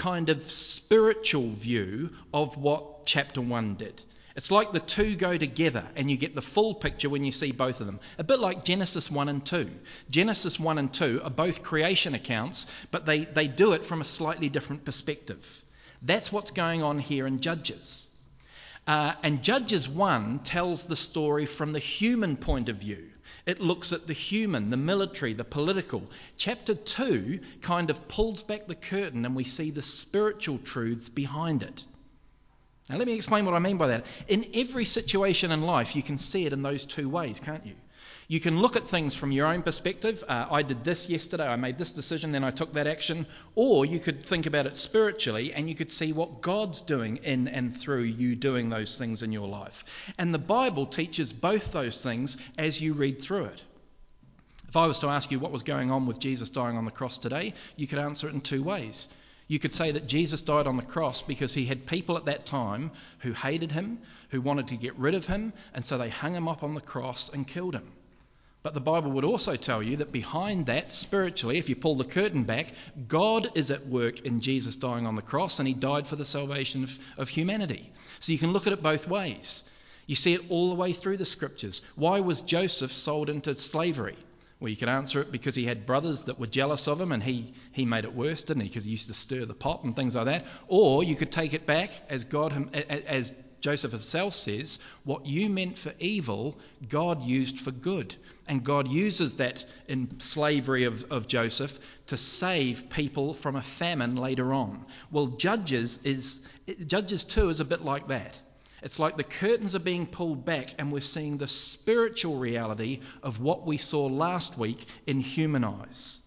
[0.00, 4.02] kind of spiritual view of what chapter 1 did.
[4.34, 7.52] It's like the two go together and you get the full picture when you see
[7.52, 8.00] both of them.
[8.16, 9.70] A bit like Genesis 1 and 2.
[10.08, 14.06] Genesis 1 and 2 are both creation accounts, but they, they do it from a
[14.06, 15.64] slightly different perspective.
[16.00, 18.08] That's what's going on here in Judges.
[18.86, 23.10] Uh, and Judges 1 tells the story from the human point of view.
[23.46, 26.02] It looks at the human, the military, the political.
[26.36, 31.62] Chapter 2 kind of pulls back the curtain and we see the spiritual truths behind
[31.62, 31.84] it.
[32.88, 34.06] Now, let me explain what I mean by that.
[34.26, 37.74] In every situation in life, you can see it in those two ways, can't you?
[38.30, 40.22] You can look at things from your own perspective.
[40.28, 43.26] Uh, I did this yesterday, I made this decision, then I took that action.
[43.56, 47.48] Or you could think about it spiritually and you could see what God's doing in
[47.48, 49.84] and through you doing those things in your life.
[50.16, 53.62] And the Bible teaches both those things as you read through it.
[54.68, 56.92] If I was to ask you what was going on with Jesus dying on the
[56.92, 59.08] cross today, you could answer it in two ways.
[59.48, 62.46] You could say that Jesus died on the cross because he had people at that
[62.46, 66.36] time who hated him, who wanted to get rid of him, and so they hung
[66.36, 67.90] him up on the cross and killed him.
[68.62, 72.04] But the Bible would also tell you that behind that, spiritually, if you pull the
[72.04, 72.66] curtain back,
[73.08, 76.26] God is at work in Jesus dying on the cross, and he died for the
[76.26, 77.90] salvation of, of humanity.
[78.18, 79.64] So you can look at it both ways.
[80.06, 81.80] You see it all the way through the scriptures.
[81.94, 84.16] Why was Joseph sold into slavery?
[84.58, 87.22] Well, you could answer it because he had brothers that were jealous of him and
[87.22, 88.68] he, he made it worse, didn't he?
[88.68, 90.44] Because he used to stir the pot and things like that.
[90.68, 95.76] Or you could take it back as God, as Joseph himself says, what you meant
[95.76, 96.58] for evil,
[96.88, 98.14] God used for good.
[98.48, 104.16] And God uses that in slavery of, of Joseph to save people from a famine
[104.16, 104.84] later on.
[105.10, 106.40] Well, Judges is
[106.86, 108.38] Judges 2 is a bit like that.
[108.82, 113.40] It's like the curtains are being pulled back and we're seeing the spiritual reality of
[113.40, 116.18] what we saw last week in human eyes.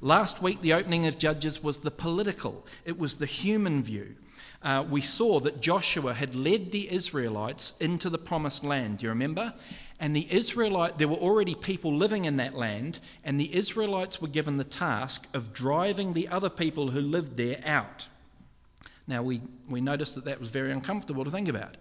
[0.00, 4.16] Last week, the opening of Judges was the political, it was the human view
[4.62, 8.98] uh, we saw that Joshua had led the Israelites into the promised land.
[8.98, 9.52] Do you remember?
[9.98, 14.28] And the Israelite, there were already people living in that land, and the Israelites were
[14.28, 18.06] given the task of driving the other people who lived there out.
[19.06, 21.76] Now, we, we noticed that that was very uncomfortable to think about.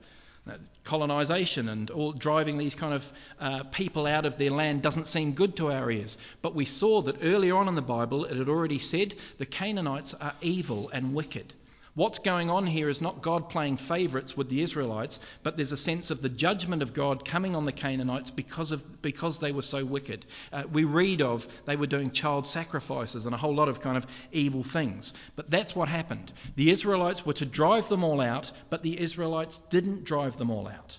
[0.84, 5.34] Colonization and all driving these kind of uh, people out of their land doesn't seem
[5.34, 6.18] good to our ears.
[6.42, 10.16] But we saw that earlier on in the Bible it had already said the Canaanites
[10.16, 11.54] are evil and wicked.
[11.94, 15.78] What's going on here is not God playing favourites with the Israelites, but there's a
[15.78, 19.62] sense of the judgment of God coming on the Canaanites because, of, because they were
[19.62, 20.26] so wicked.
[20.54, 23.98] Uh, we read of they were doing child sacrifices and a whole lot of kind
[23.98, 25.14] of evil things.
[25.36, 26.32] But that's what happened.
[26.56, 30.70] The Israelites were to drive them all out, but the Israelites didn't drive them all
[30.70, 30.98] out.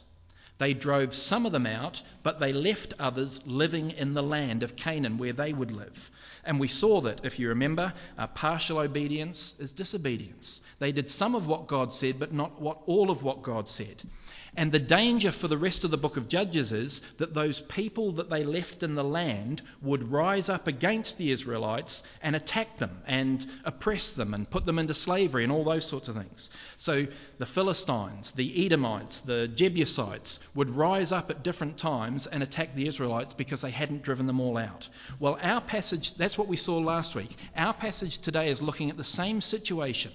[0.59, 4.77] They drove some of them out, but they left others living in the land of
[4.77, 6.11] Canaan where they would live.
[6.45, 10.61] And we saw that, if you remember, uh, partial obedience is disobedience.
[10.81, 14.03] They did some of what God said, but not what, all of what God said.
[14.55, 18.13] And the danger for the rest of the book of Judges is that those people
[18.13, 23.01] that they left in the land would rise up against the Israelites and attack them
[23.07, 26.51] and oppress them and put them into slavery and all those sorts of things.
[26.77, 27.07] So
[27.39, 32.89] the Philistines, the Edomites, the Jebusites would rise up at different times and attack the
[32.89, 34.87] Israelites because they hadn't driven them all out.
[35.19, 37.35] Well, our passage, that's what we saw last week.
[37.57, 40.13] Our passage today is looking at the same situation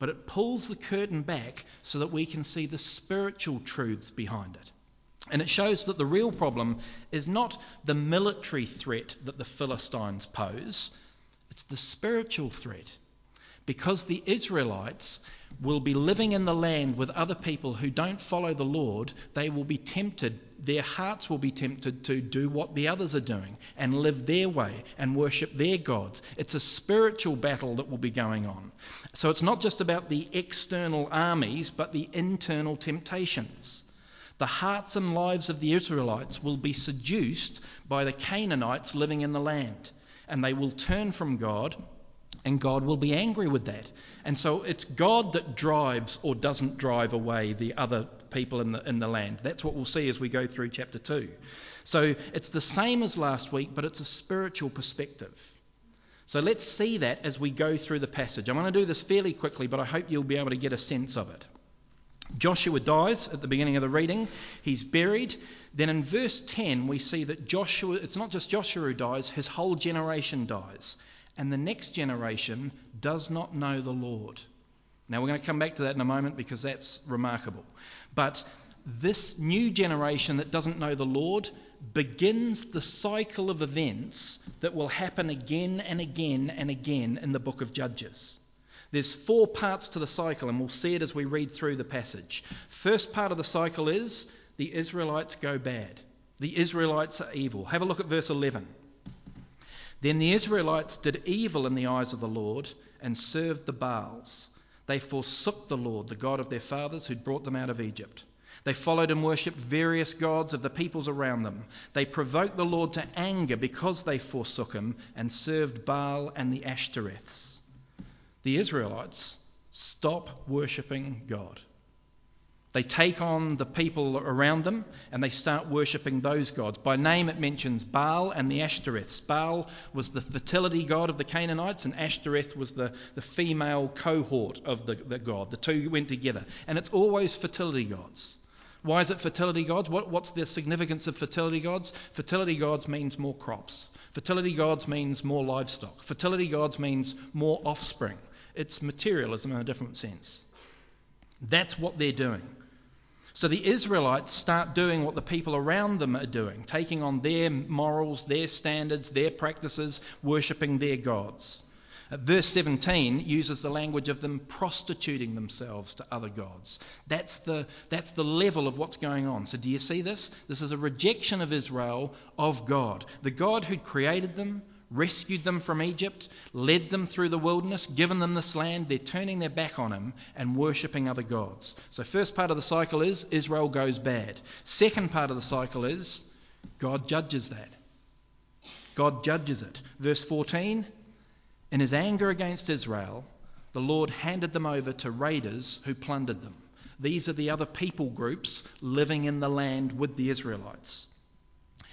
[0.00, 4.56] but it pulls the curtain back so that we can see the spiritual truths behind
[4.56, 4.72] it.
[5.30, 6.78] And it shows that the real problem
[7.12, 10.96] is not the military threat that the Philistines pose,
[11.50, 12.90] it's the spiritual threat.
[13.66, 15.20] Because the Israelites
[15.60, 19.50] will be living in the land with other people who don't follow the Lord, they
[19.50, 23.56] will be tempted, their hearts will be tempted to do what the others are doing
[23.76, 26.22] and live their way and worship their gods.
[26.36, 28.72] It's a spiritual battle that will be going on.
[29.14, 33.82] So it's not just about the external armies, but the internal temptations.
[34.38, 39.32] The hearts and lives of the Israelites will be seduced by the Canaanites living in
[39.32, 39.90] the land,
[40.28, 41.76] and they will turn from God
[42.44, 43.90] and God will be angry with that.
[44.24, 48.88] And so it's God that drives or doesn't drive away the other people in the,
[48.88, 49.38] in the land.
[49.42, 51.28] That's what we'll see as we go through chapter 2.
[51.84, 55.32] So it's the same as last week, but it's a spiritual perspective.
[56.26, 58.48] So let's see that as we go through the passage.
[58.48, 60.72] I'm going to do this fairly quickly, but I hope you'll be able to get
[60.72, 61.44] a sense of it.
[62.38, 64.28] Joshua dies at the beginning of the reading.
[64.62, 65.34] He's buried.
[65.74, 69.48] Then in verse 10, we see that Joshua, it's not just Joshua who dies, his
[69.48, 70.96] whole generation dies
[71.36, 74.40] and the next generation does not know the Lord.
[75.08, 77.64] Now, we're going to come back to that in a moment because that's remarkable.
[78.14, 78.42] But
[78.86, 81.50] this new generation that doesn't know the Lord
[81.92, 87.40] begins the cycle of events that will happen again and again and again in the
[87.40, 88.38] book of Judges.
[88.92, 91.84] There's four parts to the cycle, and we'll see it as we read through the
[91.84, 92.42] passage.
[92.68, 94.26] First part of the cycle is
[94.56, 96.00] the Israelites go bad.
[96.38, 97.64] The Israelites are evil.
[97.66, 98.66] Have a look at verse 11.
[100.00, 102.70] Then the Israelites did evil in the eyes of the Lord
[103.00, 104.48] and served the Baals.
[104.86, 108.24] They forsook the Lord, the God of their fathers, who'd brought them out of Egypt.
[108.64, 111.64] They followed and worshipped various gods of the peoples around them.
[111.92, 116.60] They provoked the Lord to anger because they forsook him and served Baal and the
[116.60, 117.58] Ashtoreths.
[118.42, 119.38] The Israelites
[119.70, 121.60] stop worshipping God.
[122.72, 126.78] They take on the people around them and they start worshipping those gods.
[126.78, 129.26] By name, it mentions Baal and the Ashtoreths.
[129.26, 134.60] Baal was the fertility god of the Canaanites, and Ashtoreth was the, the female cohort
[134.64, 135.50] of the, the god.
[135.50, 136.44] The two went together.
[136.68, 138.36] And it's always fertility gods.
[138.82, 139.90] Why is it fertility gods?
[139.90, 141.92] What, what's the significance of fertility gods?
[142.12, 143.88] Fertility gods means more crops.
[144.12, 146.04] Fertility gods means more livestock.
[146.04, 148.16] Fertility gods means more offspring.
[148.54, 150.40] It's materialism in a different sense.
[151.42, 152.42] That's what they're doing.
[153.32, 157.48] So the Israelites start doing what the people around them are doing, taking on their
[157.48, 161.62] morals, their standards, their practices, worshipping their gods.
[162.10, 166.80] Uh, verse 17 uses the language of them prostituting themselves to other gods.
[167.06, 169.46] That's the, that's the level of what's going on.
[169.46, 170.32] So, do you see this?
[170.48, 173.04] This is a rejection of Israel of God.
[173.22, 178.18] The God who'd created them, rescued them from Egypt, led them through the wilderness, given
[178.18, 178.88] them this land.
[178.88, 181.76] They're turning their back on him and worshipping other gods.
[181.90, 184.40] So, first part of the cycle is Israel goes bad.
[184.64, 186.22] Second part of the cycle is
[186.78, 187.68] God judges that.
[188.94, 189.80] God judges it.
[189.98, 190.84] Verse 14
[191.70, 193.24] In his anger against Israel,
[193.72, 196.54] the Lord handed them over to raiders who plundered them.
[196.98, 201.06] These are the other people groups living in the land with the Israelites.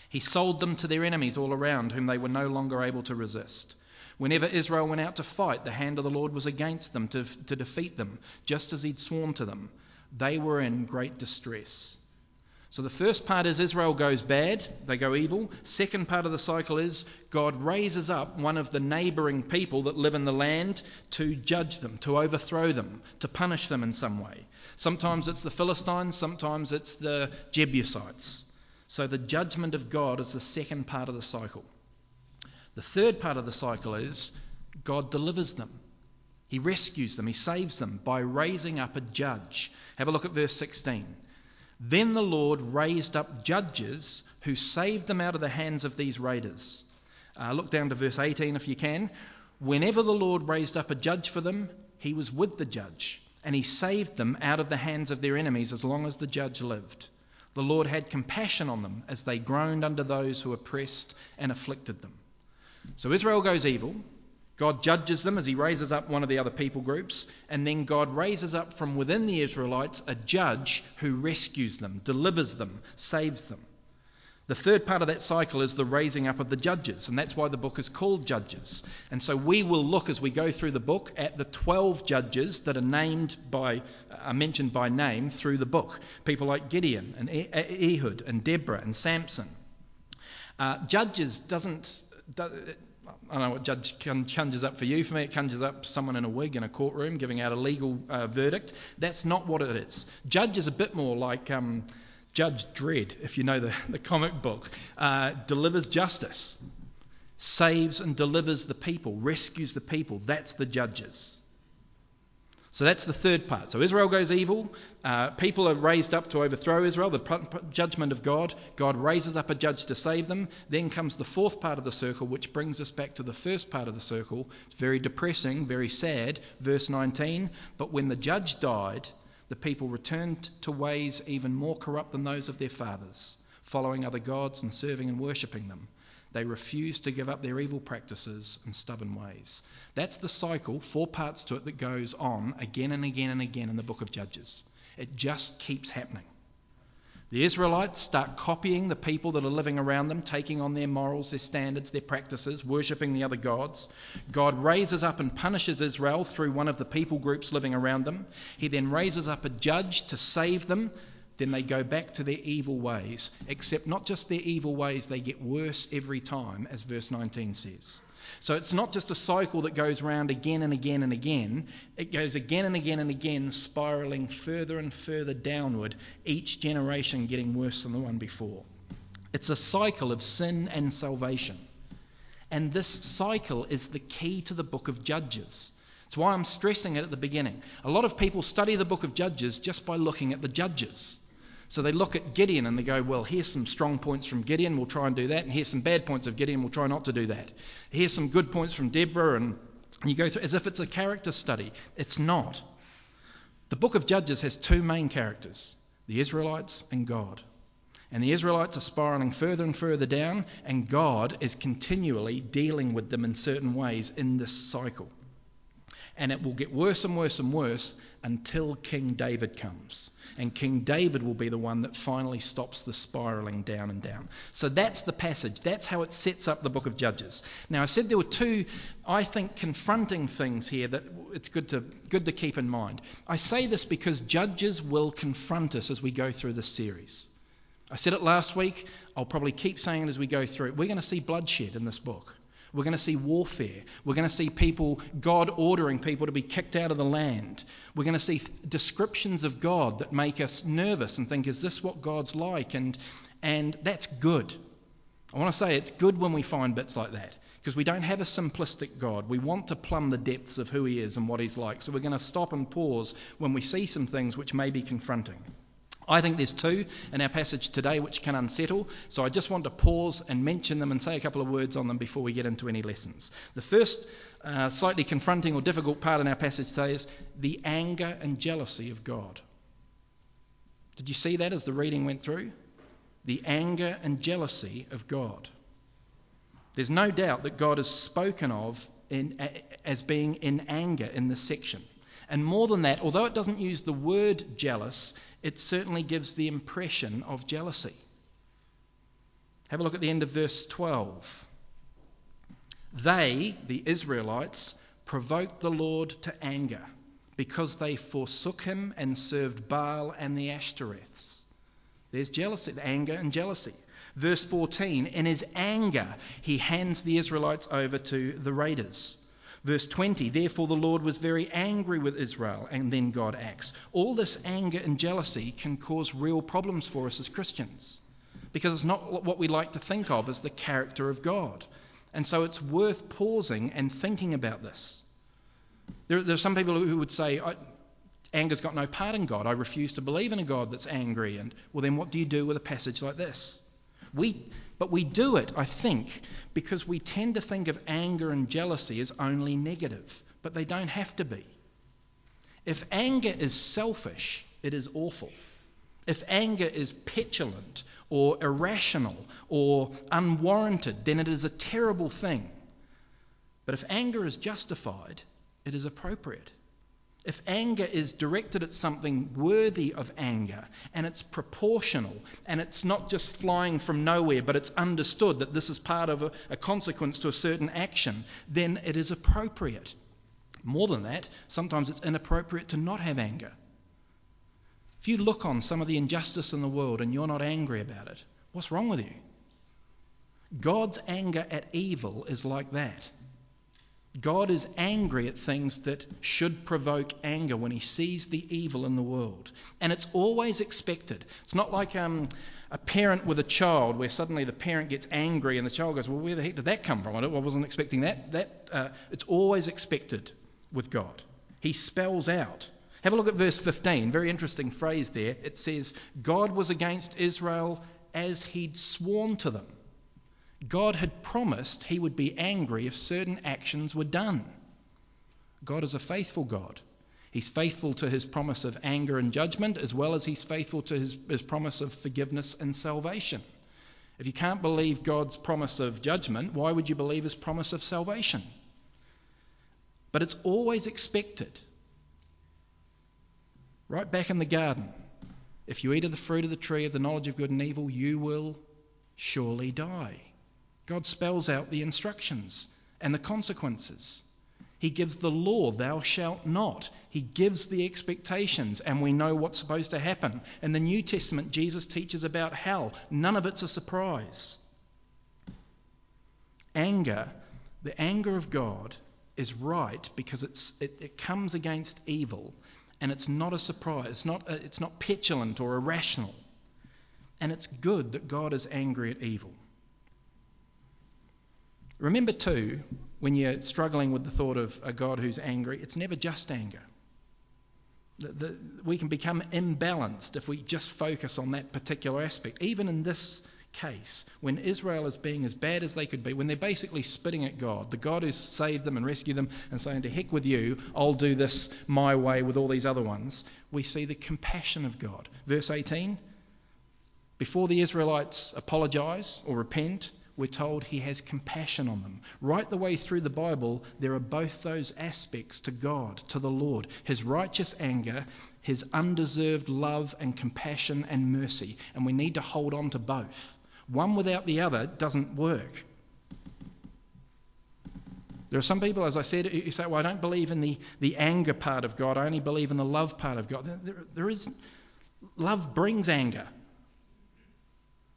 [0.10, 3.16] He sold them to their enemies all around, whom they were no longer able to
[3.16, 3.76] resist.
[4.18, 7.26] Whenever Israel went out to fight, the hand of the Lord was against them to,
[7.48, 9.70] to defeat them, just as he'd sworn to them.
[10.18, 11.98] They were in great distress.
[12.70, 15.52] So the first part is Israel goes bad, they go evil.
[15.64, 19.98] Second part of the cycle is God raises up one of the neighboring people that
[19.98, 20.82] live in the land
[21.12, 24.46] to judge them, to overthrow them, to punish them in some way.
[24.76, 28.44] Sometimes it's the Philistines, sometimes it's the Jebusites.
[28.88, 31.66] So the judgment of God is the second part of the cycle.
[32.76, 34.40] The third part of the cycle is
[34.84, 35.72] God delivers them.
[36.48, 39.72] He rescues them, He saves them by raising up a judge.
[39.98, 41.06] Have a look at verse 16.
[41.80, 46.20] Then the Lord raised up judges who saved them out of the hands of these
[46.20, 46.84] raiders.
[47.40, 49.12] Uh, look down to verse 18 if you can.
[49.60, 53.54] Whenever the Lord raised up a judge for them, he was with the judge, and
[53.54, 56.62] he saved them out of the hands of their enemies as long as the judge
[56.62, 57.08] lived.
[57.58, 62.04] The Lord had compassion on them as they groaned under those who oppressed and afflicted
[62.04, 62.14] them.
[62.98, 63.96] So Israel goes evil.
[64.58, 67.86] God judges them as he raises up one of the other people groups, and then
[67.86, 73.46] God raises up from within the Israelites a judge who rescues them, delivers them, saves
[73.46, 73.60] them.
[74.48, 77.36] The third part of that cycle is the raising up of the judges, and that's
[77.36, 78.82] why the book is called Judges.
[79.12, 82.62] And so we will look as we go through the book at the 12 judges
[82.62, 86.00] that are named by, are mentioned by name through the book.
[86.24, 89.50] People like Gideon and Ehud and Deborah and Samson.
[90.58, 92.00] Uh, judges doesn't,
[92.38, 95.04] I don't know what judge conjures up for you.
[95.04, 97.58] For me, it conjures up someone in a wig in a courtroom giving out a
[97.58, 98.72] legal uh, verdict.
[98.98, 100.06] That's not what it is.
[100.30, 101.52] Judge is a bit more like.
[101.52, 101.84] Um,
[102.38, 106.56] Judge Dredd, if you know the, the comic book, uh, delivers justice,
[107.38, 110.22] saves and delivers the people, rescues the people.
[110.24, 111.40] That's the judges.
[112.74, 113.72] So that's the third part.
[113.72, 114.72] So Israel goes evil.
[115.04, 118.54] Uh, people are raised up to overthrow Israel, the judgment of God.
[118.76, 120.48] God raises up a judge to save them.
[120.70, 123.72] Then comes the fourth part of the circle, which brings us back to the first
[123.72, 124.48] part of the circle.
[124.68, 126.40] It's very depressing, very sad.
[126.60, 127.50] Verse 19.
[127.80, 129.10] But when the judge died,
[129.50, 134.20] the people returned to ways even more corrupt than those of their fathers, following other
[134.20, 135.88] gods and serving and worshipping them.
[136.34, 139.62] They refused to give up their evil practices and stubborn ways.
[139.96, 143.70] That's the cycle, four parts to it, that goes on again and again and again
[143.70, 144.64] in the book of Judges.
[144.98, 146.26] It just keeps happening.
[147.30, 151.32] The Israelites start copying the people that are living around them, taking on their morals,
[151.32, 153.90] their standards, their practices, worshipping the other gods.
[154.32, 158.28] God raises up and punishes Israel through one of the people groups living around them.
[158.58, 160.90] He then raises up a judge to save them.
[161.36, 165.20] Then they go back to their evil ways, except not just their evil ways, they
[165.20, 168.00] get worse every time, as verse 19 says.
[168.40, 171.68] So it's not just a cycle that goes round again and again and again.
[171.98, 177.54] It goes again and again and again, spiraling further and further downward, each generation getting
[177.54, 178.64] worse than the one before.
[179.34, 181.58] It's a cycle of sin and salvation.
[182.50, 185.72] And this cycle is the key to the book of Judges.
[186.08, 187.62] It's why I'm stressing it at the beginning.
[187.84, 191.20] A lot of people study the book of Judges just by looking at the judges.
[191.70, 194.78] So they look at Gideon and they go, well, here's some strong points from Gideon,
[194.78, 195.44] we'll try and do that.
[195.44, 197.52] And here's some bad points of Gideon, we'll try not to do that.
[197.90, 199.58] Here's some good points from Deborah, and
[200.06, 201.74] you go through as if it's a character study.
[201.98, 202.62] It's not.
[203.70, 205.76] The book of Judges has two main characters
[206.08, 207.42] the Israelites and God.
[208.14, 213.10] And the Israelites are spiraling further and further down, and God is continually dealing with
[213.10, 215.12] them in certain ways in this cycle.
[216.18, 220.12] And it will get worse and worse and worse until King David comes.
[220.38, 224.28] And King David will be the one that finally stops the spiraling down and down.
[224.52, 225.62] So that's the passage.
[225.62, 227.44] That's how it sets up the book of Judges.
[227.70, 228.66] Now, I said there were two,
[229.08, 233.02] I think, confronting things here that it's good to, good to keep in mind.
[233.28, 237.28] I say this because Judges will confront us as we go through this series.
[237.90, 238.86] I said it last week.
[239.16, 240.78] I'll probably keep saying it as we go through it.
[240.78, 242.37] We're going to see bloodshed in this book.
[242.78, 243.82] We're going to see warfare.
[244.06, 247.64] We're going to see people, God ordering people to be kicked out of the land.
[247.96, 251.84] We're going to see descriptions of God that make us nervous and think, is this
[251.84, 252.76] what God's like?
[252.76, 252.96] And,
[253.42, 254.54] and that's good.
[255.34, 258.04] I want to say it's good when we find bits like that because we don't
[258.04, 259.28] have a simplistic God.
[259.28, 261.82] We want to plumb the depths of who He is and what He's like.
[261.82, 264.84] So we're going to stop and pause when we see some things which may be
[264.84, 265.44] confronting.
[266.08, 269.66] I think there's two in our passage today which can unsettle, so I just want
[269.66, 272.34] to pause and mention them and say a couple of words on them before we
[272.34, 273.32] get into any lessons.
[273.56, 274.08] The first
[274.44, 278.92] uh, slightly confronting or difficult part in our passage today is the anger and jealousy
[278.92, 279.42] of God.
[280.96, 282.52] Did you see that as the reading went through?
[283.26, 285.50] The anger and jealousy of God.
[286.76, 289.40] There's no doubt that God is spoken of in,
[289.84, 291.84] as being in anger in this section.
[292.30, 295.14] And more than that, although it doesn't use the word jealous,
[295.48, 297.96] it certainly gives the impression of jealousy.
[299.70, 301.48] Have a look at the end of verse 12.
[302.94, 304.76] They, the Israelites,
[305.06, 306.84] provoked the Lord to anger
[307.38, 311.44] because they forsook him and served Baal and the Ashtoreths.
[312.12, 313.74] There's jealousy, anger and jealousy.
[314.18, 319.16] Verse 14, in his anger, he hands the Israelites over to the raiders.
[319.68, 323.74] Verse 20, therefore the Lord was very angry with Israel, and then God acts.
[323.92, 328.00] All this anger and jealousy can cause real problems for us as Christians
[328.54, 331.66] because it's not what we like to think of as the character of God.
[332.14, 335.04] And so it's worth pausing and thinking about this.
[336.08, 337.42] There, there are some people who would say,
[338.34, 339.48] anger's got no part in God.
[339.48, 341.40] I refuse to believe in a God that's angry.
[341.40, 343.60] And well, then what do you do with a passage like this?
[344.14, 344.46] We,
[344.80, 346.22] but we do it, I think,
[346.54, 350.88] because we tend to think of anger and jealousy as only negative, but they don't
[350.88, 351.46] have to be.
[352.66, 355.32] If anger is selfish, it is awful.
[356.06, 362.50] If anger is petulant or irrational or unwarranted, then it is a terrible thing.
[363.66, 365.22] But if anger is justified,
[365.66, 366.52] it is appropriate.
[367.28, 372.16] If anger is directed at something worthy of anger and it's proportional
[372.46, 376.24] and it's not just flying from nowhere, but it's understood that this is part of
[376.24, 379.94] a, a, consequence to a certain action, then it is appropriate.
[380.64, 383.52] More than that, sometimes it's inappropriate to not have anger.
[385.02, 387.82] If you look on some of the injustice in the world and you're not angry
[387.82, 389.14] about it, what's wrong with you?
[390.62, 393.12] God's anger at evil is like that.
[394.20, 398.96] God is angry at things that should provoke anger when he sees the evil in
[398.96, 399.52] the world.
[399.80, 401.24] And it's always expected.
[401.44, 402.28] It's not like um,
[402.72, 406.10] a parent with a child where suddenly the parent gets angry and the child goes,
[406.10, 407.16] Well, where the heck did that come from?
[407.16, 408.32] I wasn't expecting that.
[408.32, 410.32] that uh, it's always expected
[410.72, 411.22] with God.
[411.60, 412.68] He spells out.
[413.04, 414.12] Have a look at verse 15.
[414.12, 415.36] Very interesting phrase there.
[415.44, 417.84] It says, God was against Israel
[418.14, 419.66] as he'd sworn to them.
[420.66, 424.46] God had promised he would be angry if certain actions were done.
[425.64, 426.80] God is a faithful God.
[427.32, 430.98] He's faithful to his promise of anger and judgment, as well as he's faithful to
[430.98, 433.42] his, his promise of forgiveness and salvation.
[434.18, 437.84] If you can't believe God's promise of judgment, why would you believe his promise of
[437.84, 438.42] salvation?
[440.12, 441.60] But it's always expected.
[443.90, 444.90] Right back in the garden,
[445.68, 447.62] if you eat of the fruit of the tree of the knowledge of good and
[447.62, 448.58] evil, you will
[449.16, 450.20] surely die.
[450.88, 452.70] God spells out the instructions
[453.02, 454.24] and the consequences.
[454.80, 456.90] He gives the law, thou shalt not.
[457.10, 460.40] He gives the expectations, and we know what's supposed to happen.
[460.62, 462.94] In the New Testament, Jesus teaches about hell.
[463.10, 464.60] None of it's a surprise.
[466.76, 467.28] Anger,
[467.84, 468.96] the anger of God,
[469.36, 472.54] is right because it's, it, it comes against evil,
[473.02, 474.08] and it's not a surprise.
[474.10, 476.36] It's not, it's not petulant or irrational.
[477.42, 479.54] And it's good that God is angry at evil.
[482.00, 482.82] Remember, too,
[483.20, 486.82] when you're struggling with the thought of a God who's angry, it's never just anger.
[488.20, 492.62] The, the, we can become imbalanced if we just focus on that particular aspect.
[492.62, 493.42] Even in this
[493.74, 497.46] case, when Israel is being as bad as they could be, when they're basically spitting
[497.46, 500.46] at God, the God who's saved them and rescued them, and saying, To heck with
[500.46, 504.86] you, I'll do this my way with all these other ones, we see the compassion
[504.86, 505.30] of God.
[505.46, 506.18] Verse 18
[507.38, 512.22] Before the Israelites apologize or repent, we're told he has compassion on them.
[512.42, 516.52] Right the way through the Bible, there are both those aspects to God, to the
[516.52, 518.26] Lord his righteous anger,
[518.62, 521.78] his undeserved love and compassion and mercy.
[521.96, 523.58] And we need to hold on to both.
[523.88, 525.84] One without the other doesn't work.
[528.50, 530.78] There are some people, as I said, who say, Well, I don't believe in the,
[531.00, 533.66] the anger part of God, I only believe in the love part of God.
[533.84, 534.50] There, there is,
[535.36, 536.48] love brings anger.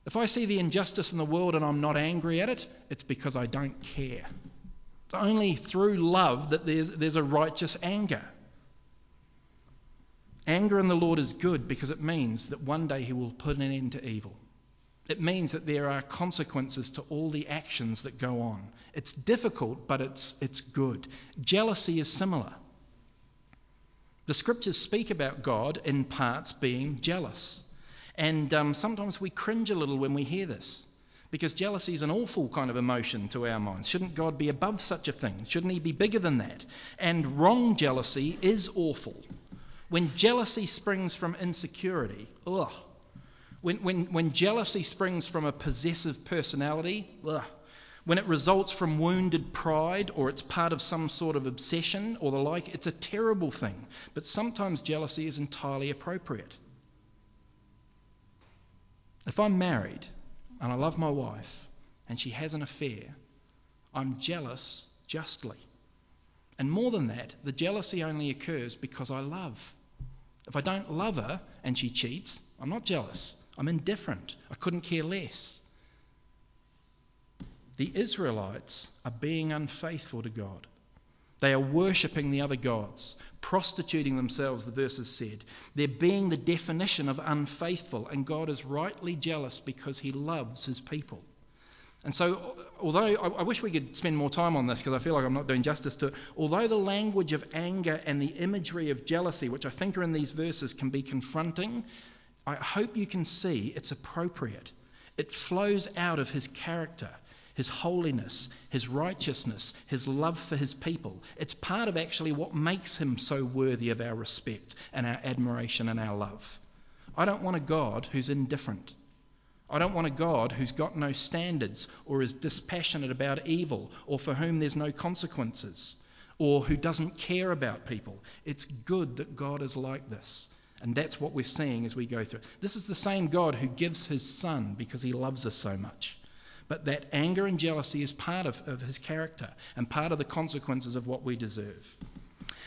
[0.06, 3.02] If I see the injustice in the world and I'm not angry at it, it's
[3.02, 4.26] because I don't care.
[5.06, 8.22] It's only through love that there's, there's a righteous anger.
[10.46, 13.56] Anger in the Lord is good because it means that one day He will put
[13.56, 14.34] an end to evil.
[15.08, 18.68] It means that there are consequences to all the actions that go on.
[18.94, 21.06] It's difficult, but it's, it's good.
[21.40, 22.52] Jealousy is similar.
[24.26, 27.64] The scriptures speak about God in parts being jealous.
[28.20, 30.86] And um, sometimes we cringe a little when we hear this
[31.30, 33.88] because jealousy is an awful kind of emotion to our minds.
[33.88, 35.44] Shouldn't God be above such a thing?
[35.48, 36.66] Shouldn't He be bigger than that?
[36.98, 39.16] And wrong jealousy is awful.
[39.88, 42.70] When jealousy springs from insecurity, ugh,
[43.62, 47.44] when, when, when jealousy springs from a possessive personality, ugh.
[48.04, 52.32] when it results from wounded pride or it's part of some sort of obsession or
[52.32, 53.86] the like, it's a terrible thing.
[54.12, 56.54] But sometimes jealousy is entirely appropriate.
[59.30, 60.08] If I'm married
[60.60, 61.68] and I love my wife
[62.08, 63.14] and she has an affair,
[63.94, 65.56] I'm jealous justly.
[66.58, 69.72] And more than that, the jealousy only occurs because I love.
[70.48, 73.36] If I don't love her and she cheats, I'm not jealous.
[73.56, 74.34] I'm indifferent.
[74.50, 75.60] I couldn't care less.
[77.76, 80.66] The Israelites are being unfaithful to God.
[81.40, 85.44] They are worshipping the other gods, prostituting themselves, the verses said.
[85.74, 90.80] They're being the definition of unfaithful, and God is rightly jealous because he loves his
[90.80, 91.22] people.
[92.04, 95.14] And so, although I, wish we could spend more time on this because I feel
[95.14, 98.88] like I'm not doing justice to it, although the language of anger and the imagery
[98.88, 101.84] of jealousy, which I think are in these verses, can be confronting,
[102.46, 104.72] I hope you can see it's appropriate.
[105.18, 107.10] It flows out of his character,
[107.60, 111.22] his holiness, his righteousness, his love for his people.
[111.36, 115.90] It's part of actually what makes him so worthy of our respect and our admiration
[115.90, 116.58] and our love.
[117.14, 118.94] I don't want a God who's indifferent.
[119.68, 124.18] I don't want a God who's got no standards or is dispassionate about evil or
[124.18, 125.96] for whom there's no consequences
[126.38, 128.16] or who doesn't care about people.
[128.46, 130.48] It's good that God is like this.
[130.80, 132.40] And that's what we're seeing as we go through.
[132.62, 136.16] This is the same God who gives his son because he loves us so much.
[136.70, 140.24] But that anger and jealousy is part of, of his character and part of the
[140.24, 141.96] consequences of what we deserve.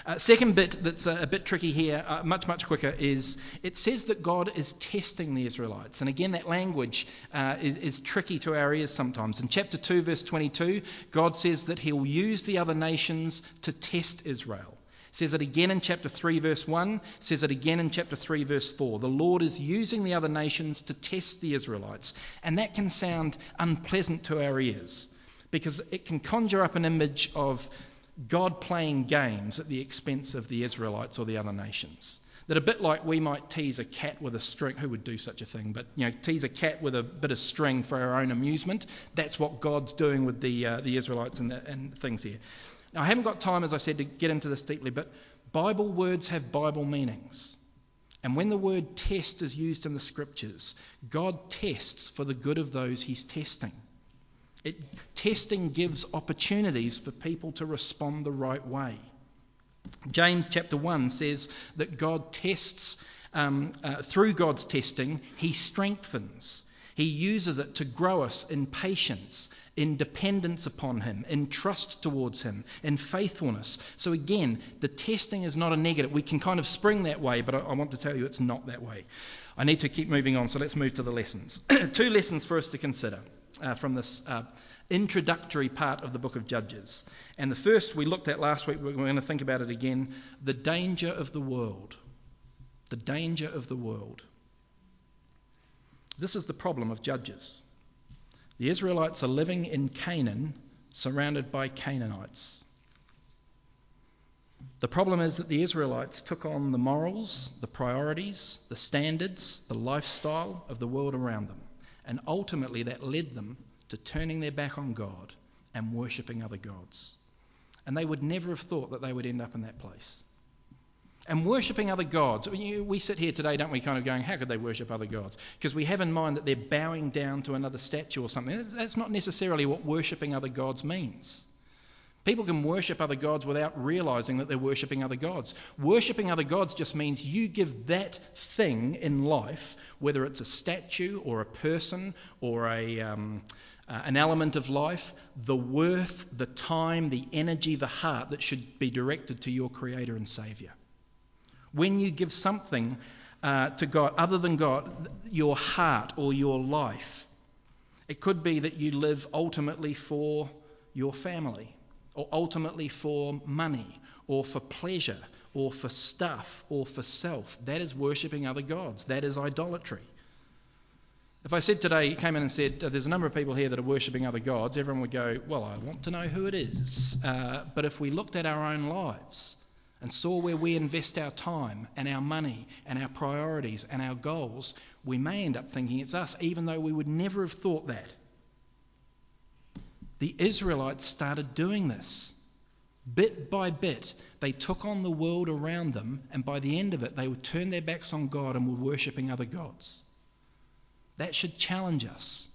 [0.06, 3.78] Uh, second bit that's a, a bit tricky here, uh, much, much quicker, is it
[3.78, 6.02] says that God is testing the Israelites.
[6.02, 9.40] And again, that language uh, is, is tricky to our ears sometimes.
[9.40, 14.26] In chapter 2, verse 22, God says that he'll use the other nations to test
[14.26, 14.78] Israel
[15.14, 18.72] says it again in chapter 3, verse 1, says it again in chapter 3, verse
[18.72, 18.98] 4.
[18.98, 22.16] The Lord is using the other nations to test the Israelites.
[22.44, 25.08] And that can sound unpleasant to our ears
[25.52, 27.70] because it can conjure up an image of
[28.28, 32.20] God playing games at the expense of the Israelites or the other nations.
[32.48, 34.76] That a bit like we might tease a cat with a string.
[34.78, 35.74] Who would do such a thing?
[35.74, 38.86] But you know, tease a cat with a bit of string for our own amusement.
[39.14, 42.40] That's what God's doing with the uh, the Israelites and, the, and things here.
[42.94, 45.12] Now, I haven't got time, as I said, to get into this deeply, but
[45.52, 47.58] Bible words have Bible meanings.
[48.24, 50.76] And when the word test is used in the scriptures,
[51.10, 53.72] God tests for the good of those he's testing.
[54.64, 54.78] It,
[55.14, 58.98] testing gives opportunities for people to respond the right way.
[60.10, 62.96] James chapter 1 says that God tests,
[63.34, 66.64] um, uh, through God's testing, he strengthens.
[66.96, 72.42] He uses it to grow us in patience in dependence upon Him, in trust towards
[72.42, 73.80] Him, in faithfulness.
[73.98, 76.12] So, again, the testing is not a negative.
[76.12, 78.40] We can kind of spring that way, but I, I want to tell you it's
[78.40, 79.06] not that way.
[79.58, 81.62] I need to keep moving on, so let's move to the lessons.
[81.94, 83.20] Two lessons for us to consider
[83.62, 84.44] uh, from this uh,
[84.90, 87.06] introductory part of the book of Judges.
[87.38, 90.14] And the first we looked at last week, we're going to think about it again
[90.44, 91.98] the danger of the world.
[92.90, 94.22] The danger of the world.
[96.20, 97.64] This is the problem of Judges.
[98.64, 100.54] The Israelites are living in Canaan
[100.94, 102.64] surrounded by Canaanites.
[104.80, 109.74] The problem is that the Israelites took on the morals, the priorities, the standards, the
[109.74, 111.60] lifestyle of the world around them.
[112.06, 113.58] And ultimately, that led them
[113.90, 115.34] to turning their back on God
[115.74, 117.18] and worshipping other gods.
[117.86, 120.24] And they would never have thought that they would end up in that place.
[121.26, 122.50] And worshipping other gods.
[122.50, 125.38] We sit here today, don't we, kind of going, how could they worship other gods?
[125.58, 128.62] Because we have in mind that they're bowing down to another statue or something.
[128.76, 131.46] That's not necessarily what worshipping other gods means.
[132.26, 135.56] People can worship other gods without realizing that they're worshipping other gods.
[135.78, 141.20] Worshipping other gods just means you give that thing in life, whether it's a statue
[141.22, 143.42] or a person or a, um,
[143.90, 145.12] uh, an element of life,
[145.46, 150.16] the worth, the time, the energy, the heart that should be directed to your Creator
[150.16, 150.72] and Saviour.
[151.74, 152.98] When you give something
[153.42, 157.26] uh, to God other than God, your heart or your life,
[158.08, 160.50] it could be that you live ultimately for
[160.94, 161.76] your family,
[162.14, 165.18] or ultimately for money, or for pleasure,
[165.54, 167.58] or for stuff, or for self.
[167.66, 169.06] That is worshipping other gods.
[169.06, 170.02] That is idolatry.
[171.44, 173.68] If I said today, came in and said, uh, there's a number of people here
[173.68, 176.54] that are worshipping other gods, everyone would go, well, I want to know who it
[176.54, 177.18] is.
[177.24, 179.58] Uh, but if we looked at our own lives
[180.04, 184.14] and saw where we invest our time and our money and our priorities and our
[184.14, 187.88] goals, we may end up thinking it's us, even though we would never have thought
[187.88, 188.14] that.
[190.20, 192.36] The Israelites started doing this.
[193.12, 197.04] Bit by bit, they took on the world around them, and by the end of
[197.04, 200.04] it, they would turn their backs on God and were worshipping other gods.
[201.16, 202.50] That should challenge us.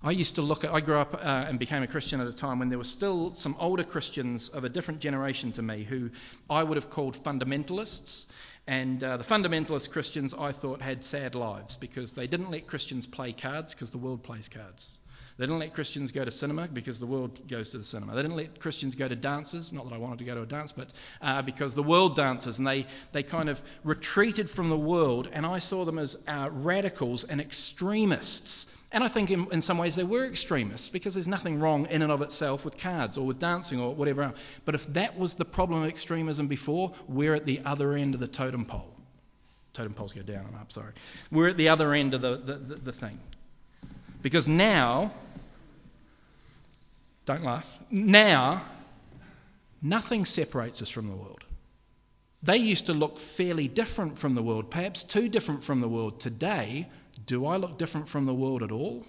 [0.00, 2.32] I used to look at, I grew up uh, and became a Christian at a
[2.32, 6.10] time when there were still some older Christians of a different generation to me who
[6.48, 8.26] I would have called fundamentalists.
[8.68, 13.06] And uh, the fundamentalist Christians I thought had sad lives because they didn't let Christians
[13.06, 14.88] play cards because the world plays cards.
[15.36, 18.14] They didn't let Christians go to cinema because the world goes to the cinema.
[18.14, 20.46] They didn't let Christians go to dances, not that I wanted to go to a
[20.46, 22.58] dance, but uh, because the world dances.
[22.58, 26.50] And they, they kind of retreated from the world, and I saw them as uh,
[26.52, 28.66] radicals and extremists.
[28.90, 32.00] And I think in, in, some ways they were extremists because there's nothing wrong in
[32.00, 34.38] and of itself with cards or with dancing or whatever else.
[34.64, 38.20] But if that was the problem of extremism before, we're at the other end of
[38.20, 38.94] the totem pole.
[39.74, 40.92] Totem poles go down and up, sorry.
[41.30, 43.20] We're at the other end of the, the, the, the thing.
[44.22, 45.12] Because now,
[47.26, 48.64] don't laugh, now,
[49.82, 51.44] nothing separates us from the world.
[52.42, 56.20] They used to look fairly different from the world, perhaps too different from the world.
[56.20, 56.88] Today,
[57.26, 59.06] do I look different from the world at all?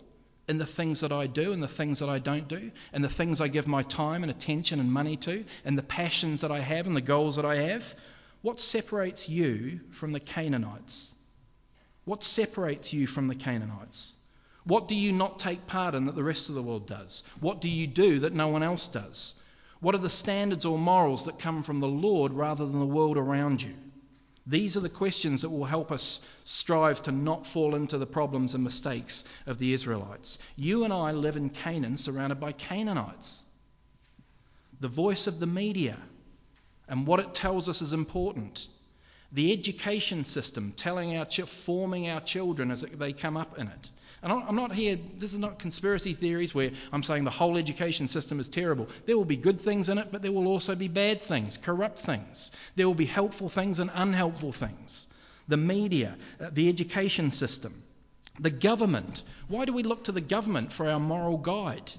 [0.47, 3.09] In the things that I do and the things that I don't do, and the
[3.09, 6.59] things I give my time and attention and money to, and the passions that I
[6.59, 7.95] have and the goals that I have?
[8.41, 11.13] What separates you from the Canaanites?
[12.05, 14.15] What separates you from the Canaanites?
[14.63, 17.23] What do you not take part in that the rest of the world does?
[17.39, 19.35] What do you do that no one else does?
[19.79, 23.17] What are the standards or morals that come from the Lord rather than the world
[23.17, 23.75] around you?
[24.49, 28.55] These are the questions that will help us strive to not fall into the problems
[28.55, 30.39] and mistakes of the Israelites.
[30.55, 33.43] You and I live in Canaan surrounded by Canaanites.
[34.79, 35.97] The voice of the media
[36.87, 38.67] and what it tells us is important.
[39.33, 43.89] The education system telling our forming our children as they come up in it.
[44.21, 48.09] And I'm not here, this is not conspiracy theories where I'm saying the whole education
[48.09, 48.89] system is terrible.
[49.05, 51.99] There will be good things in it, but there will also be bad things, corrupt
[51.99, 52.51] things.
[52.75, 55.07] There will be helpful things and unhelpful things.
[55.47, 57.81] The media, uh, the education system,
[58.39, 59.23] the government.
[59.47, 61.91] Why do we look to the government for our moral guide?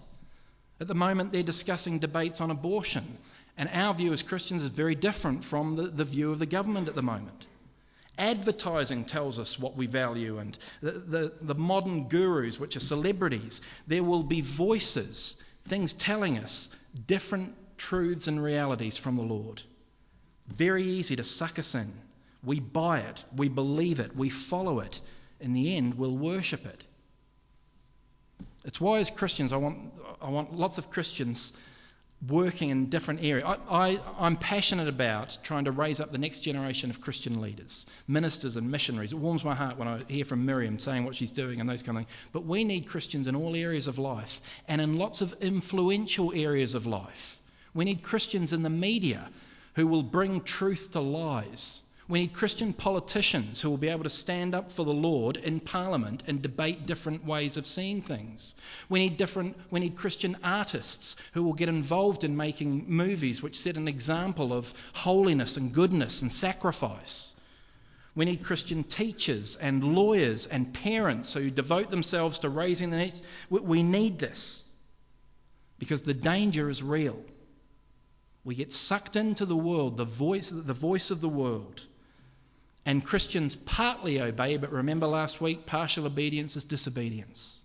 [0.79, 3.19] At the moment, they're discussing debates on abortion.
[3.57, 6.89] And our view as Christians is very different from the, the view of the government
[6.89, 7.47] at the moment.
[8.21, 13.63] Advertising tells us what we value, and the, the, the, modern gurus, which are celebrities,
[13.87, 16.69] there will be voices, things telling us
[17.07, 19.63] different truths and realities from the Lord.
[20.49, 21.91] Very easy to suck us in.
[22.45, 25.01] We buy it, we believe it, we follow it.
[25.41, 26.85] In the end, we'll worship it.
[28.67, 31.55] It's why, as Christians, I want, I want lots of Christians
[32.29, 33.47] working in different areas.
[33.69, 38.57] I, am passionate about trying to raise up the next generation of Christian leaders, ministers,
[38.57, 39.13] and missionaries.
[39.13, 41.83] It warms my heart when I hear from Miriam saying what she's doing and those
[41.83, 42.19] kind of things.
[42.33, 46.75] But we need Christians in all areas of life and in lots of influential areas
[46.75, 47.39] of life.
[47.73, 49.31] We need Christians in the media
[49.75, 51.81] who will bring truth to lies.
[52.11, 55.61] We need Christian politicians who will be able to stand up for the Lord in
[55.61, 58.57] Parliament and debate different ways of seeing things.
[58.89, 63.61] We need different we need Christian artists who will get involved in making movies which
[63.61, 67.33] set an example of holiness and goodness and sacrifice.
[68.17, 73.23] We need Christian teachers and lawyers and parents who devote themselves to raising the next.
[73.51, 74.65] We need this.
[75.79, 77.23] Because the danger is real.
[78.43, 81.87] We get sucked into the world, the voice, the voice of the world.
[82.87, 87.59] And Christians partly obey, but remember last week, partial obedience is disobedience.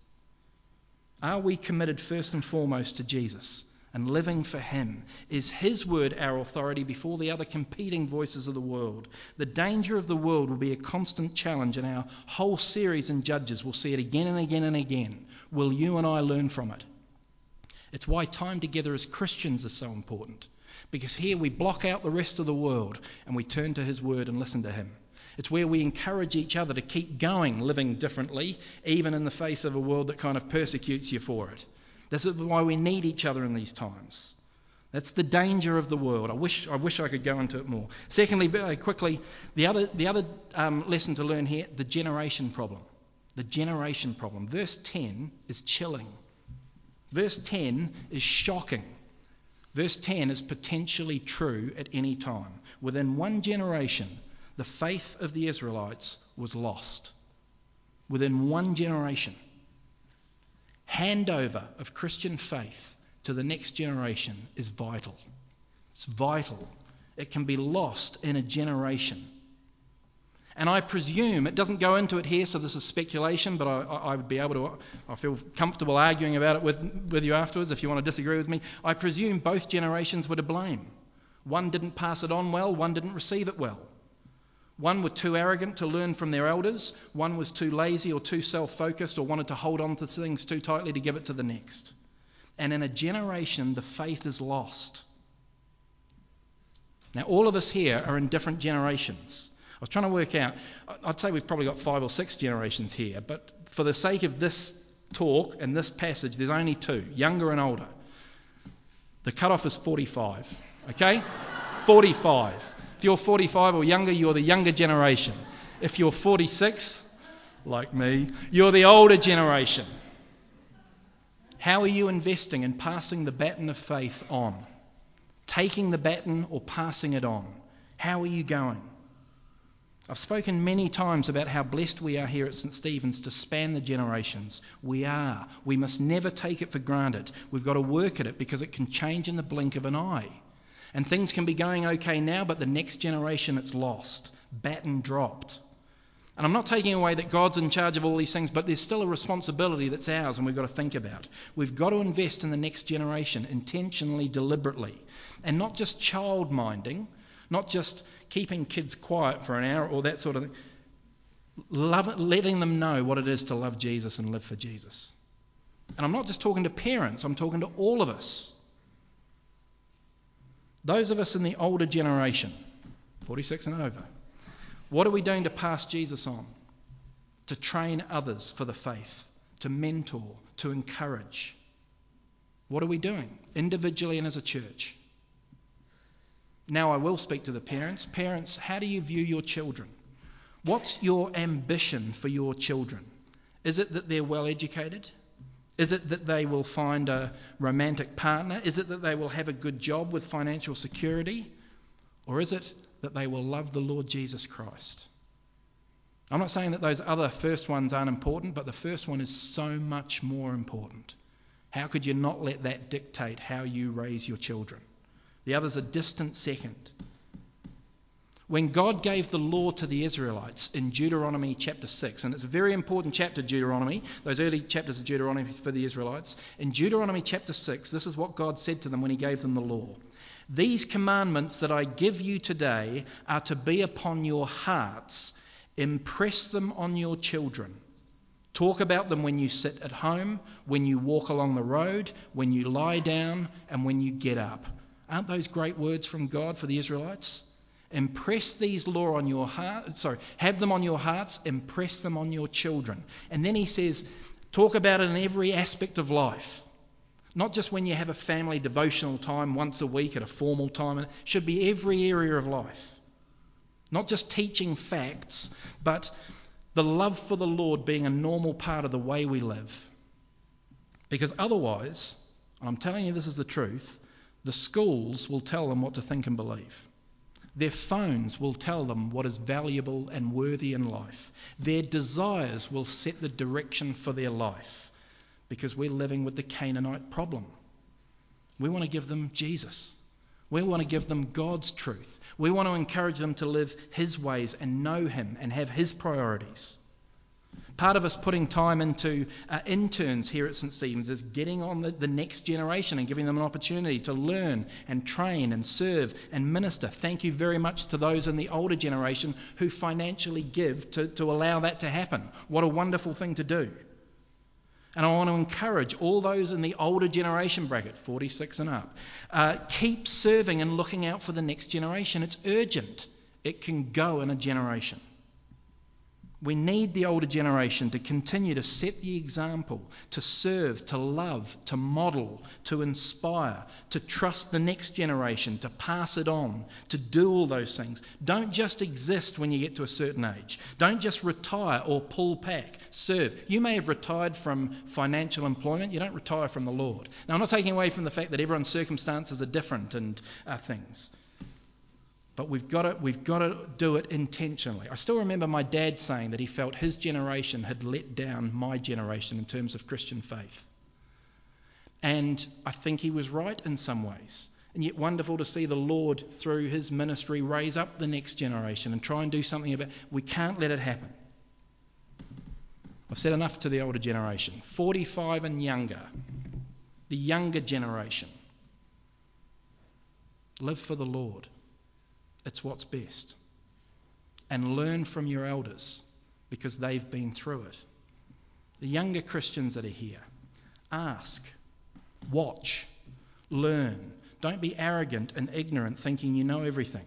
[1.24, 3.66] Are we committed first and foremost to Jesus?
[3.96, 5.04] and living for Him?
[5.30, 9.08] Is His word our authority before the other competing voices of the world?
[9.38, 13.24] The danger of the world will be a constant challenge, and our whole series in
[13.24, 15.26] Judges will see it again and again and again.
[15.50, 16.84] Will you and I learn from it?
[17.94, 20.50] It's why time together as Christians is so important.
[20.92, 24.02] Because here we block out the rest of the world and we turn to His
[24.02, 24.92] word and listen to Him.
[25.38, 29.66] It's where we encourage each other to keep going, living differently, even in the face
[29.66, 31.66] of a world that kind of persecutes you for it.
[32.10, 34.36] This is why we need each other in these times.
[34.92, 36.30] That's the danger of the world.
[36.30, 37.90] I wish I, wish I could go into it more.
[38.08, 39.20] Secondly, very quickly,
[39.56, 42.82] the other, the other um, lesson to learn here the generation problem.
[43.36, 44.48] The generation problem.
[44.48, 46.08] Verse 10 is chilling.
[47.12, 48.84] Verse 10 is shocking.
[49.74, 52.62] Verse 10 is potentially true at any time.
[52.82, 54.08] Within one generation,
[54.58, 57.12] the faith of the Israelites was lost.
[58.10, 59.36] Within one generation
[60.90, 65.16] handover of Christian faith to the next generation is vital.
[65.94, 66.68] It's vital.
[67.18, 69.26] It can be lost in a generation.
[70.58, 73.82] And I presume, it doesn't go into it here, so this is speculation, but I,
[73.82, 74.78] I, would be able to,
[75.10, 78.38] I feel comfortable arguing about it with, with you afterwards if you want to disagree
[78.38, 78.62] with me.
[78.84, 80.88] I presume both generations were to blame.
[81.44, 83.80] One didn't pass it on well, one didn't receive it well.
[84.78, 88.42] One were too arrogant to learn from their elders, one was too lazy or too
[88.42, 91.34] self focused or wanted to hold on to things too tightly to give it to
[91.34, 91.94] the next.
[92.58, 95.02] And in a generation, the faith is lost.
[97.14, 99.50] Now, all of us here are in different generations.
[99.76, 100.56] I was trying to work out,
[101.04, 104.40] I'd say we've probably got five or six generations here, but for the sake of
[104.40, 104.74] this
[105.14, 107.88] talk and this passage, there's only two younger and older.
[109.24, 110.54] The cutoff is 45,
[110.90, 111.22] okay?
[111.86, 115.34] 45 you're 45 or younger, you're the younger generation.
[115.82, 117.04] If you're 46,
[117.66, 119.86] like me, you're the older generation.
[121.58, 124.56] How are you investing in passing the baton of faith on?
[125.48, 127.46] Taking the baton or passing it on?
[127.98, 128.82] How are you going?
[130.08, 132.72] I've spoken many times about how blessed we are here at St.
[132.72, 134.62] Stephen's to span the generations.
[134.84, 135.48] We are.
[135.64, 137.32] We must never take it for granted.
[137.50, 139.96] We've got to work at it because it can change in the blink of an
[139.96, 140.30] eye.
[140.96, 144.30] And things can be going okay now, but the next generation it's lost.
[144.54, 145.60] Baton dropped.
[146.38, 148.80] And I'm not taking away that God's in charge of all these things, but there's
[148.80, 151.28] still a responsibility that's ours and we've got to think about.
[151.54, 154.96] We've got to invest in the next generation intentionally, deliberately.
[155.44, 157.10] And not just child minding,
[157.50, 160.54] not just keeping kids quiet for an hour or that sort of thing.
[161.70, 165.12] Love, letting them know what it is to love Jesus and live for Jesus.
[165.98, 168.54] And I'm not just talking to parents, I'm talking to all of us.
[170.86, 172.54] Those of us in the older generation,
[173.26, 174.04] 46 and over,
[174.90, 176.46] what are we doing to pass Jesus on?
[177.48, 179.28] To train others for the faith,
[179.62, 181.56] to mentor, to encourage.
[182.68, 184.96] What are we doing, individually and as a church?
[186.68, 188.06] Now, I will speak to the parents.
[188.06, 189.90] Parents, how do you view your children?
[190.64, 193.06] What's your ambition for your children?
[193.64, 195.10] Is it that they're well educated?
[195.78, 198.62] Is it that they will find a romantic partner?
[198.64, 201.52] Is it that they will have a good job with financial security?
[202.28, 205.06] Or is it that they will love the Lord Jesus Christ?
[206.32, 209.30] I'm not saying that those other first ones aren't important, but the first one is
[209.30, 211.14] so much more important.
[211.70, 214.82] How could you not let that dictate how you raise your children?
[215.44, 216.90] The other's a distant second.
[218.48, 222.48] When God gave the law to the Israelites in Deuteronomy chapter 6, and it's a
[222.48, 226.36] very important chapter, Deuteronomy, those early chapters of Deuteronomy for the Israelites.
[226.60, 229.56] In Deuteronomy chapter 6, this is what God said to them when He gave them
[229.56, 229.96] the law
[230.48, 235.34] These commandments that I give you today are to be upon your hearts,
[235.76, 237.74] impress them on your children.
[238.54, 242.54] Talk about them when you sit at home, when you walk along the road, when
[242.54, 244.68] you lie down, and when you get up.
[245.10, 247.44] Aren't those great words from God for the Israelites?
[247.92, 252.32] Impress these law on your heart, sorry, have them on your hearts, impress them on
[252.32, 253.04] your children.
[253.30, 254.04] And then he says,
[254.52, 256.62] talk about it in every aspect of life.
[257.36, 260.70] Not just when you have a family devotional time once a week at a formal
[260.70, 261.00] time.
[261.00, 262.92] It should be every area of life.
[263.92, 266.10] Not just teaching facts, but
[266.74, 269.86] the love for the Lord being a normal part of the way we live.
[271.10, 272.18] Because otherwise,
[272.60, 274.00] and I'm telling you this is the truth,
[274.44, 276.84] the schools will tell them what to think and believe.
[277.56, 281.32] Their phones will tell them what is valuable and worthy in life.
[281.58, 284.92] Their desires will set the direction for their life
[285.48, 287.46] because we're living with the Canaanite problem.
[288.60, 289.96] We want to give them Jesus.
[290.50, 292.20] We want to give them God's truth.
[292.38, 295.94] We want to encourage them to live His ways and know Him and have His
[295.94, 296.76] priorities.
[297.78, 300.72] Part of us putting time into uh, interns here at St.
[300.72, 304.66] Stephen's is getting on the, the next generation and giving them an opportunity to learn
[304.88, 306.88] and train and serve and minister.
[306.88, 311.26] Thank you very much to those in the older generation who financially give to, to
[311.26, 312.30] allow that to happen.
[312.48, 313.72] What a wonderful thing to do.
[314.96, 318.98] And I want to encourage all those in the older generation bracket, 46 and up,
[319.30, 322.24] uh, keep serving and looking out for the next generation.
[322.24, 323.08] It's urgent,
[323.44, 325.02] it can go in a generation.
[326.42, 331.56] We need the older generation to continue to set the example, to serve, to love,
[331.66, 337.32] to model, to inspire, to trust the next generation, to pass it on, to do
[337.32, 338.02] all those things.
[338.24, 340.60] Don't just exist when you get to a certain age.
[340.78, 342.78] Don't just retire or pull back.
[342.92, 343.34] Serve.
[343.48, 347.08] You may have retired from financial employment, you don't retire from the Lord.
[347.28, 350.58] Now, I'm not taking away from the fact that everyone's circumstances are different and uh,
[350.58, 351.12] things.
[352.36, 354.90] But we've got, to, we've got to do it intentionally.
[354.90, 358.78] I still remember my dad saying that he felt his generation had let down my
[358.78, 360.66] generation in terms of Christian faith.
[362.04, 364.50] And I think he was right in some ways.
[364.74, 368.92] And yet, wonderful to see the Lord, through his ministry, raise up the next generation
[368.92, 369.94] and try and do something about it.
[370.12, 371.08] We can't let it happen.
[373.10, 374.62] I've said enough to the older generation.
[374.74, 376.02] 45 and younger,
[377.08, 378.28] the younger generation,
[380.60, 381.48] live for the Lord.
[382.46, 383.36] It's what's best.
[384.50, 386.04] And learn from your elders
[386.50, 387.78] because they've been through it.
[388.80, 390.22] The younger Christians that are here,
[390.92, 391.44] ask,
[392.32, 392.86] watch,
[393.50, 394.14] learn.
[394.42, 397.06] Don't be arrogant and ignorant thinking you know everything.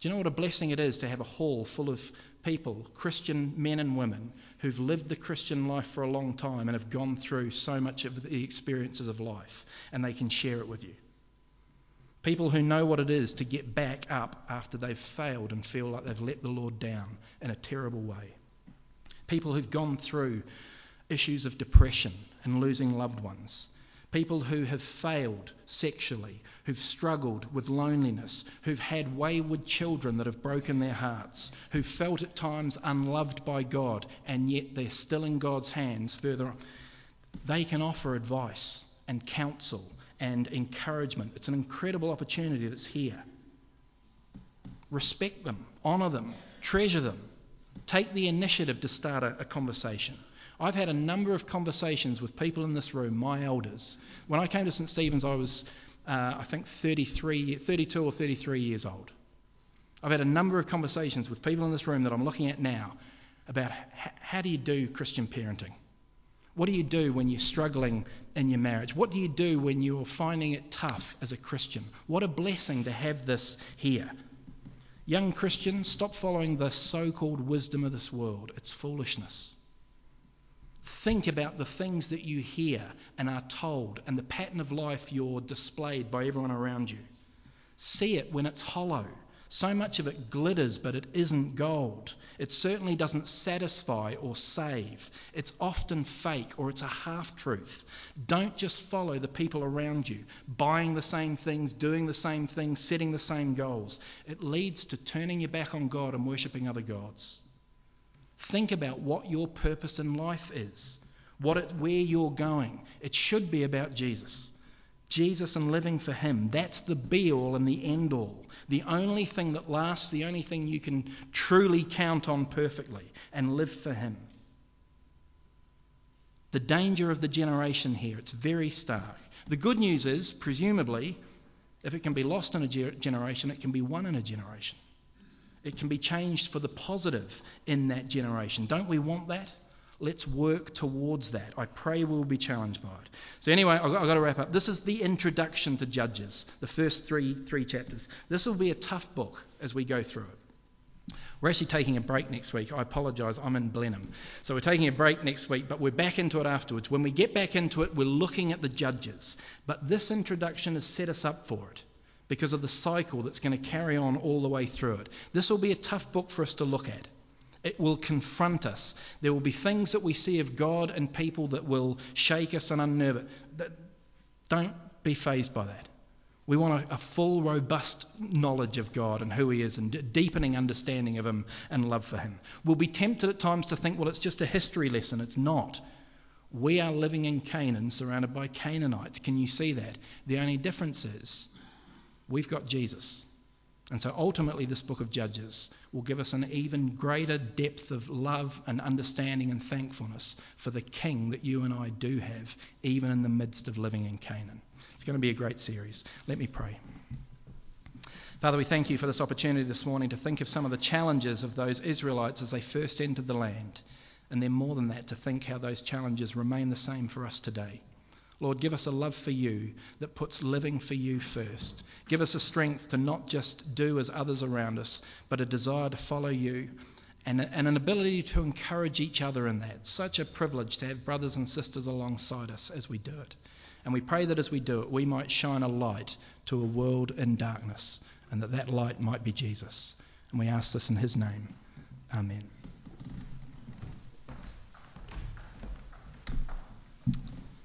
[0.00, 2.12] Do you know what a blessing it is to have a hall full of
[2.44, 6.72] people, Christian men and women, who've lived the Christian life for a long time and
[6.72, 10.68] have gone through so much of the experiences of life, and they can share it
[10.68, 10.94] with you?
[12.24, 15.88] People who know what it is to get back up after they've failed and feel
[15.88, 18.34] like they've let the Lord down in a terrible way.
[19.26, 20.42] People who've gone through
[21.10, 23.68] issues of depression and losing loved ones.
[24.10, 30.42] People who have failed sexually, who've struggled with loneliness, who've had wayward children that have
[30.42, 35.38] broken their hearts, who've felt at times unloved by God, and yet they're still in
[35.38, 36.56] God's hands further on.
[37.44, 39.84] They can offer advice and counsel
[40.20, 41.32] and encouragement.
[41.36, 43.22] It's an incredible opportunity that's here.
[44.90, 47.18] Respect them, honour them, treasure them.
[47.86, 50.16] Take the initiative to start a, a, conversation.
[50.60, 53.98] I've had a number of conversations with people in this room, my elders.
[54.28, 54.88] When I came to St.
[54.88, 55.64] Stephen's, I was,
[56.06, 59.10] uh, I think, 33, 32 or 33 years old.
[60.02, 62.60] I've had a number of conversations with people in this room that I'm looking at
[62.60, 62.92] now
[63.48, 65.72] about h- how do you do Christian parenting?
[66.54, 68.94] What do you do when you're struggling in your marriage?
[68.94, 71.84] What do you do when you're finding it tough as a Christian?
[72.06, 74.10] What a blessing to have this here.
[75.06, 78.52] Young Christians, stop following the so called wisdom of this world.
[78.56, 79.54] It's foolishness.
[80.84, 82.82] Think about the things that you hear
[83.18, 86.98] and are told and the pattern of life you're displayed by everyone around you.
[87.76, 89.06] See it when it's hollow.
[89.54, 92.12] So much of it glitters, but it isn't gold.
[92.40, 95.08] It certainly doesn't satisfy or save.
[95.32, 97.84] It's often fake or it's a half truth.
[98.26, 102.80] Don't just follow the people around you, buying the same things, doing the same things,
[102.80, 104.00] setting the same goals.
[104.26, 107.40] It leads to turning your back on God and worshipping other gods.
[108.38, 110.98] Think about what your purpose in life is,
[111.38, 112.80] what it, where you're going.
[113.00, 114.50] It should be about Jesus.
[115.14, 116.48] Jesus and living for Him.
[116.50, 118.44] That's the be all and the end all.
[118.68, 123.54] The only thing that lasts, the only thing you can truly count on perfectly and
[123.54, 124.16] live for Him.
[126.50, 129.20] The danger of the generation here, it's very stark.
[129.46, 131.16] The good news is, presumably,
[131.84, 134.78] if it can be lost in a generation, it can be won in a generation.
[135.62, 138.66] It can be changed for the positive in that generation.
[138.66, 139.52] Don't we want that?
[140.04, 141.54] Let's work towards that.
[141.56, 143.08] I pray we'll be challenged by it.
[143.40, 144.52] So, anyway, I've got, I've got, to wrap up.
[144.52, 148.10] This is the introduction to Judges, the first three, three chapters.
[148.28, 151.14] This will be a tough book as we go through it.
[151.40, 152.70] We're actually taking a break next week.
[152.70, 154.12] I apologise, I'm in Blenheim.
[154.42, 156.90] So, we're taking a break next week, but we're back into it afterwards.
[156.90, 159.38] When we get back into it, we're looking at the Judges.
[159.64, 161.82] But this introduction has set us up for it
[162.28, 165.08] because of the cycle that's going to carry on all the way through it.
[165.32, 167.08] This will be a tough book for us to look at.
[167.64, 168.94] It will confront us.
[169.22, 172.70] There will be things that we see of God and people that will shake us
[172.70, 173.72] and unnerve it.
[174.50, 175.88] Don't be fazed by that.
[176.46, 180.02] We want a, a, full, robust knowledge of God and who He is and a
[180.02, 182.38] deepening understanding of Him and love for Him.
[182.66, 185.22] We'll be tempted at times to think, well, it's just a history lesson.
[185.22, 185.80] It's not.
[186.52, 189.18] We are living in Canaan, surrounded by Canaanites.
[189.18, 189.96] Can you see that?
[190.26, 191.48] The only difference is
[192.28, 193.24] we've got Jesus.
[193.90, 198.08] And so ultimately, this book of Judges will give us an even greater depth of
[198.08, 203.10] love and understanding and thankfulness for the King that you and I do have, even
[203.10, 204.62] in the midst of living in Canaan.
[204.94, 206.04] It's going to be a great series.
[206.26, 206.78] Let me pray.
[208.40, 210.76] Father, we thank you for this opportunity this morning to think of some of the
[210.78, 213.82] challenges of those Israelites as they first entered the land.
[214.30, 217.38] And then, more than that, to think how those challenges remain the same for us
[217.38, 217.82] today.
[218.44, 221.82] Lord, give us a love for you that puts living for you first.
[222.08, 225.88] Give us a strength to not just do as others around us, but a desire
[225.88, 226.68] to follow you
[227.24, 229.86] and, and an ability to encourage each other in that.
[229.86, 233.34] Such a privilege to have brothers and sisters alongside us as we do it.
[233.86, 236.14] And we pray that as we do it, we might shine a light
[236.46, 239.94] to a world in darkness, and that that light might be Jesus.
[240.32, 241.54] And we ask this in his name.
[242.14, 242.53] Amen.